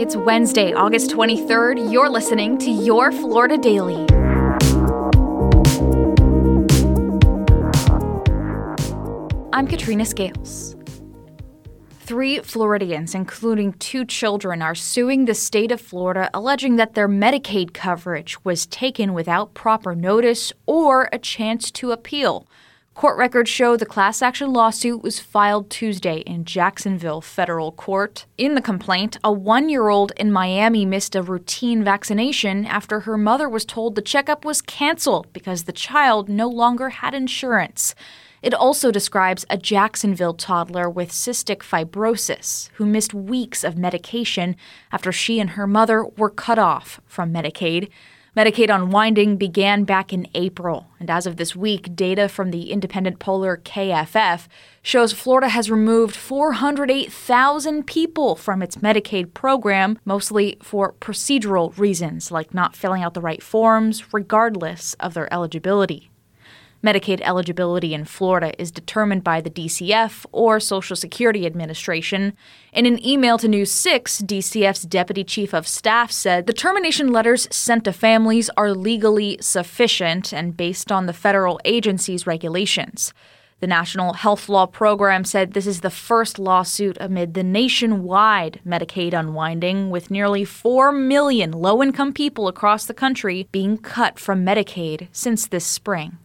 It's 0.00 0.16
Wednesday, 0.16 0.72
August 0.72 1.10
23rd. 1.10 1.92
You're 1.92 2.08
listening 2.08 2.56
to 2.60 2.70
Your 2.70 3.12
Florida 3.12 3.58
Daily. 3.58 4.06
I'm 9.52 9.66
Katrina 9.66 10.06
Scales. 10.06 10.74
Three 11.90 12.38
Floridians, 12.38 13.14
including 13.14 13.74
two 13.74 14.06
children, 14.06 14.62
are 14.62 14.74
suing 14.74 15.26
the 15.26 15.34
state 15.34 15.70
of 15.70 15.82
Florida, 15.82 16.30
alleging 16.32 16.76
that 16.76 16.94
their 16.94 17.06
Medicaid 17.06 17.74
coverage 17.74 18.42
was 18.42 18.64
taken 18.64 19.12
without 19.12 19.52
proper 19.52 19.94
notice 19.94 20.50
or 20.64 21.10
a 21.12 21.18
chance 21.18 21.70
to 21.72 21.92
appeal. 21.92 22.48
Court 22.94 23.16
records 23.16 23.48
show 23.48 23.76
the 23.76 23.86
class 23.86 24.20
action 24.20 24.52
lawsuit 24.52 25.02
was 25.02 25.20
filed 25.20 25.70
Tuesday 25.70 26.18
in 26.18 26.44
Jacksonville 26.44 27.20
federal 27.20 27.72
court. 27.72 28.26
In 28.36 28.54
the 28.54 28.60
complaint, 28.60 29.16
a 29.22 29.32
one 29.32 29.68
year 29.68 29.88
old 29.88 30.12
in 30.16 30.32
Miami 30.32 30.84
missed 30.84 31.14
a 31.14 31.22
routine 31.22 31.82
vaccination 31.84 32.66
after 32.66 33.00
her 33.00 33.16
mother 33.16 33.48
was 33.48 33.64
told 33.64 33.94
the 33.94 34.02
checkup 34.02 34.44
was 34.44 34.60
canceled 34.60 35.32
because 35.32 35.64
the 35.64 35.72
child 35.72 36.28
no 36.28 36.48
longer 36.48 36.90
had 36.90 37.14
insurance. 37.14 37.94
It 38.42 38.54
also 38.54 38.90
describes 38.90 39.46
a 39.48 39.56
Jacksonville 39.56 40.34
toddler 40.34 40.90
with 40.90 41.10
cystic 41.10 41.58
fibrosis 41.58 42.70
who 42.74 42.86
missed 42.86 43.14
weeks 43.14 43.62
of 43.62 43.78
medication 43.78 44.56
after 44.90 45.12
she 45.12 45.38
and 45.40 45.50
her 45.50 45.66
mother 45.66 46.04
were 46.04 46.30
cut 46.30 46.58
off 46.58 47.00
from 47.06 47.32
Medicaid. 47.32 47.88
Medicaid 48.36 48.72
unwinding 48.72 49.36
began 49.36 49.82
back 49.82 50.12
in 50.12 50.24
April, 50.34 50.86
and 51.00 51.10
as 51.10 51.26
of 51.26 51.36
this 51.36 51.56
week, 51.56 51.96
data 51.96 52.28
from 52.28 52.52
the 52.52 52.70
independent 52.70 53.18
poller 53.18 53.56
KFF 53.56 54.46
shows 54.82 55.12
Florida 55.12 55.48
has 55.48 55.68
removed 55.68 56.14
408,000 56.14 57.84
people 57.88 58.36
from 58.36 58.62
its 58.62 58.76
Medicaid 58.76 59.34
program, 59.34 59.98
mostly 60.04 60.56
for 60.62 60.92
procedural 60.92 61.76
reasons 61.76 62.30
like 62.30 62.54
not 62.54 62.76
filling 62.76 63.02
out 63.02 63.14
the 63.14 63.20
right 63.20 63.42
forms, 63.42 64.14
regardless 64.14 64.94
of 65.00 65.14
their 65.14 65.32
eligibility. 65.34 66.08
Medicaid 66.82 67.20
eligibility 67.20 67.92
in 67.92 68.06
Florida 68.06 68.58
is 68.58 68.70
determined 68.70 69.22
by 69.22 69.42
the 69.42 69.50
DCF 69.50 70.24
or 70.32 70.58
Social 70.58 70.96
Security 70.96 71.44
Administration. 71.44 72.32
In 72.72 72.86
an 72.86 73.04
email 73.06 73.36
to 73.36 73.48
News 73.48 73.70
6, 73.70 74.22
DCF's 74.22 74.84
Deputy 74.84 75.22
Chief 75.22 75.52
of 75.52 75.68
Staff 75.68 76.10
said 76.10 76.46
the 76.46 76.54
termination 76.54 77.12
letters 77.12 77.46
sent 77.54 77.84
to 77.84 77.92
families 77.92 78.48
are 78.56 78.72
legally 78.72 79.36
sufficient 79.42 80.32
and 80.32 80.56
based 80.56 80.90
on 80.90 81.04
the 81.04 81.12
federal 81.12 81.60
agency's 81.66 82.26
regulations. 82.26 83.12
The 83.60 83.66
National 83.66 84.14
Health 84.14 84.48
Law 84.48 84.64
Program 84.64 85.22
said 85.22 85.52
this 85.52 85.66
is 85.66 85.82
the 85.82 85.90
first 85.90 86.38
lawsuit 86.38 86.96
amid 86.98 87.34
the 87.34 87.42
nationwide 87.42 88.60
Medicaid 88.66 89.12
unwinding, 89.12 89.90
with 89.90 90.10
nearly 90.10 90.46
4 90.46 90.92
million 90.92 91.52
low 91.52 91.82
income 91.82 92.14
people 92.14 92.48
across 92.48 92.86
the 92.86 92.94
country 92.94 93.48
being 93.52 93.76
cut 93.76 94.18
from 94.18 94.46
Medicaid 94.46 95.08
since 95.12 95.46
this 95.46 95.66
spring. 95.66 96.16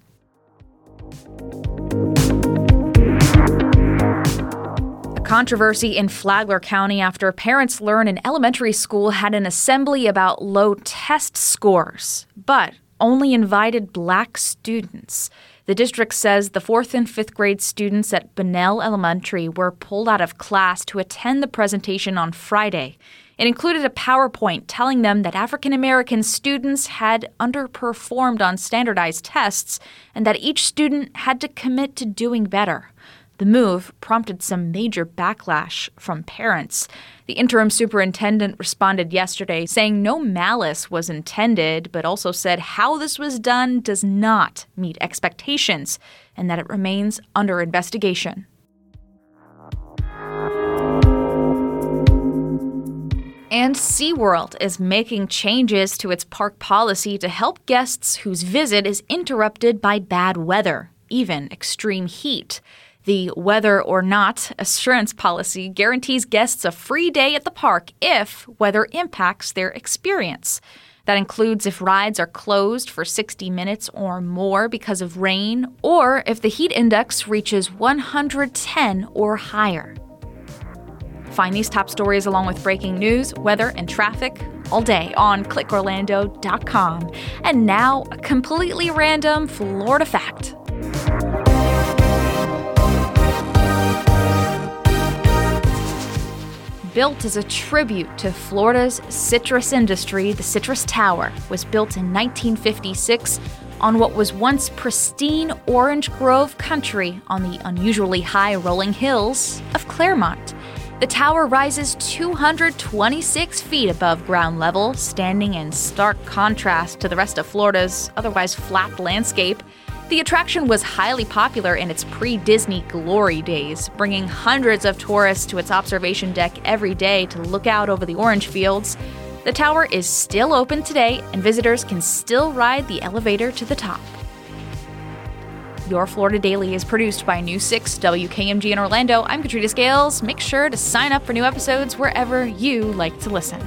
A 5.15 5.21
controversy 5.23 5.97
in 5.97 6.09
Flagler 6.09 6.59
County 6.59 7.01
after 7.01 7.31
parents 7.31 7.81
learn 7.81 8.07
an 8.07 8.19
elementary 8.25 8.73
school 8.73 9.11
had 9.11 9.33
an 9.33 9.45
assembly 9.45 10.07
about 10.07 10.41
low 10.43 10.75
test 10.75 11.37
scores, 11.37 12.25
but 12.35 12.73
only 12.99 13.33
invited 13.33 13.93
black 13.93 14.37
students. 14.37 15.29
The 15.65 15.75
district 15.75 16.13
says 16.13 16.51
the 16.51 16.61
fourth 16.61 16.93
and 16.93 17.09
fifth 17.09 17.33
grade 17.33 17.61
students 17.61 18.13
at 18.13 18.35
Bunnell 18.35 18.81
Elementary 18.81 19.49
were 19.49 19.71
pulled 19.71 20.07
out 20.07 20.21
of 20.21 20.37
class 20.37 20.85
to 20.85 20.99
attend 20.99 21.41
the 21.41 21.47
presentation 21.47 22.17
on 22.17 22.31
Friday. 22.31 22.97
It 23.37 23.47
included 23.47 23.83
a 23.83 23.89
PowerPoint 23.89 24.63
telling 24.67 25.01
them 25.01 25.23
that 25.23 25.35
African 25.35 25.73
American 25.73 26.23
students 26.23 26.87
had 26.87 27.31
underperformed 27.39 28.41
on 28.41 28.57
standardized 28.57 29.25
tests 29.25 29.79
and 30.13 30.25
that 30.25 30.39
each 30.39 30.65
student 30.65 31.15
had 31.17 31.41
to 31.41 31.47
commit 31.49 31.95
to 31.97 32.05
doing 32.05 32.45
better. 32.45 32.91
The 33.37 33.45
move 33.45 33.93
prompted 33.99 34.41
some 34.41 34.71
major 34.71 35.05
backlash 35.05 35.89
from 35.97 36.23
parents. 36.23 36.87
The 37.25 37.33
interim 37.33 37.69
superintendent 37.69 38.57
responded 38.57 39.11
yesterday 39.11 39.65
saying 39.65 40.01
no 40.01 40.19
malice 40.19 40.89
was 40.89 41.09
intended, 41.09 41.91
but 41.91 42.05
also 42.05 42.31
said 42.31 42.59
how 42.59 42.97
this 42.97 43.19
was 43.19 43.37
done 43.39 43.81
does 43.81 44.05
not 44.05 44.65
meet 44.77 44.97
expectations 45.01 45.99
and 46.37 46.49
that 46.49 46.59
it 46.59 46.69
remains 46.69 47.19
under 47.35 47.61
investigation. 47.61 48.45
And 53.55 53.75
SeaWorld 53.75 54.57
is 54.59 54.81
making 54.81 55.29
changes 55.29 55.97
to 55.99 56.11
its 56.11 56.25
park 56.25 56.59
policy 56.59 57.17
to 57.17 57.29
help 57.29 57.65
guests 57.65 58.17
whose 58.17 58.43
visit 58.43 58.85
is 58.85 59.01
interrupted 59.07 59.79
by 59.79 59.97
bad 59.97 60.35
weather, 60.35 60.91
even 61.09 61.47
extreme 61.49 62.07
heat. 62.07 62.59
The 63.05 63.31
Weather 63.37 63.81
or 63.81 64.01
not 64.01 64.51
assurance 64.59 65.13
policy 65.13 65.69
guarantees 65.69 66.25
guests 66.25 66.65
a 66.65 66.71
free 66.73 67.09
day 67.09 67.33
at 67.33 67.45
the 67.45 67.49
park 67.49 67.91
if 68.01 68.45
weather 68.59 68.89
impacts 68.91 69.53
their 69.53 69.69
experience. 69.69 70.59
That 71.05 71.17
includes 71.17 71.65
if 71.65 71.81
rides 71.81 72.19
are 72.19 72.27
closed 72.27 72.89
for 72.89 73.05
60 73.05 73.49
minutes 73.49 73.87
or 73.93 74.19
more 74.19 74.67
because 74.67 75.01
of 75.01 75.19
rain, 75.19 75.67
or 75.81 76.23
if 76.27 76.41
the 76.41 76.49
heat 76.49 76.73
index 76.73 77.25
reaches 77.25 77.71
110 77.71 79.07
or 79.13 79.37
higher. 79.37 79.95
Find 81.35 81.53
these 81.53 81.67
top 81.67 81.89
stories 81.89 82.27
along 82.27 82.45
with 82.45 82.63
breaking 82.63 82.97
news, 82.97 83.33
weather, 83.33 83.73
and 83.75 83.89
traffic 83.89 84.41
all 84.71 84.81
day 84.81 85.13
on 85.17 85.43
clickorlando.com. 85.43 87.11
And 87.43 87.65
now, 87.65 88.05
a 88.11 88.17
completely 88.17 88.89
random 88.89 89.45
Florida 89.45 90.05
fact. 90.05 90.55
Built 96.93 97.25
as 97.25 97.35
a 97.35 97.43
tribute 97.43 98.17
to 98.19 98.31
Florida's 98.31 99.01
citrus 99.09 99.73
industry, 99.73 100.31
the 100.31 100.41
Citrus 100.41 100.85
Tower 100.85 101.33
was 101.49 101.65
built 101.65 101.97
in 101.97 102.13
1956 102.13 103.41
on 103.81 103.99
what 103.99 104.15
was 104.15 104.31
once 104.31 104.69
pristine 104.77 105.51
orange 105.67 106.09
grove 106.13 106.57
country 106.57 107.19
on 107.27 107.43
the 107.43 107.59
unusually 107.67 108.21
high 108.21 108.55
rolling 108.55 108.93
hills 108.93 109.61
of 109.73 109.85
Clermont. 109.89 110.54
The 111.01 111.07
tower 111.07 111.45
rises 111.45 111.95
226 111.99 113.61
feet 113.61 113.89
above 113.89 114.25
ground 114.25 114.59
level, 114.59 114.93
standing 114.93 115.55
in 115.55 115.73
stark 115.73 116.15
contrast 116.23 117.01
to 117.01 117.09
the 117.09 117.17
rest 117.17 117.37
of 117.37 117.45
Florida's 117.45 118.09
otherwise 118.15 118.55
flat 118.55 118.97
landscape. 118.97 119.61
The 120.07 120.21
attraction 120.21 120.69
was 120.69 120.81
highly 120.81 121.25
popular 121.25 121.75
in 121.75 121.91
its 121.91 122.05
pre 122.05 122.37
Disney 122.37 122.79
glory 122.87 123.41
days, 123.41 123.89
bringing 123.97 124.25
hundreds 124.25 124.85
of 124.85 124.97
tourists 124.97 125.45
to 125.47 125.57
its 125.57 125.69
observation 125.69 126.31
deck 126.31 126.57
every 126.63 126.95
day 126.95 127.25
to 127.25 127.41
look 127.41 127.67
out 127.67 127.89
over 127.89 128.05
the 128.05 128.15
orange 128.15 128.47
fields. 128.47 128.95
The 129.43 129.51
tower 129.51 129.87
is 129.91 130.07
still 130.07 130.53
open 130.53 130.81
today, 130.81 131.21
and 131.33 131.43
visitors 131.43 131.83
can 131.83 131.99
still 131.99 132.53
ride 132.53 132.87
the 132.87 133.01
elevator 133.01 133.51
to 133.51 133.65
the 133.65 133.75
top. 133.75 133.99
Your 135.87 136.07
Florida 136.07 136.39
Daily 136.39 136.73
is 136.73 136.83
produced 136.83 137.27
by 137.27 137.41
News 137.41 137.63
6 137.63 137.99
WKMG 137.99 138.71
in 138.71 138.79
Orlando. 138.79 139.21
I'm 139.27 139.43
Katrina 139.43 139.69
Scales. 139.69 140.23
Make 140.23 140.39
sure 140.39 140.67
to 140.67 140.75
sign 140.75 141.11
up 141.11 141.23
for 141.23 141.33
new 141.33 141.43
episodes 141.43 141.95
wherever 141.95 142.43
you 142.43 142.85
like 142.93 143.19
to 143.19 143.29
listen. 143.29 143.61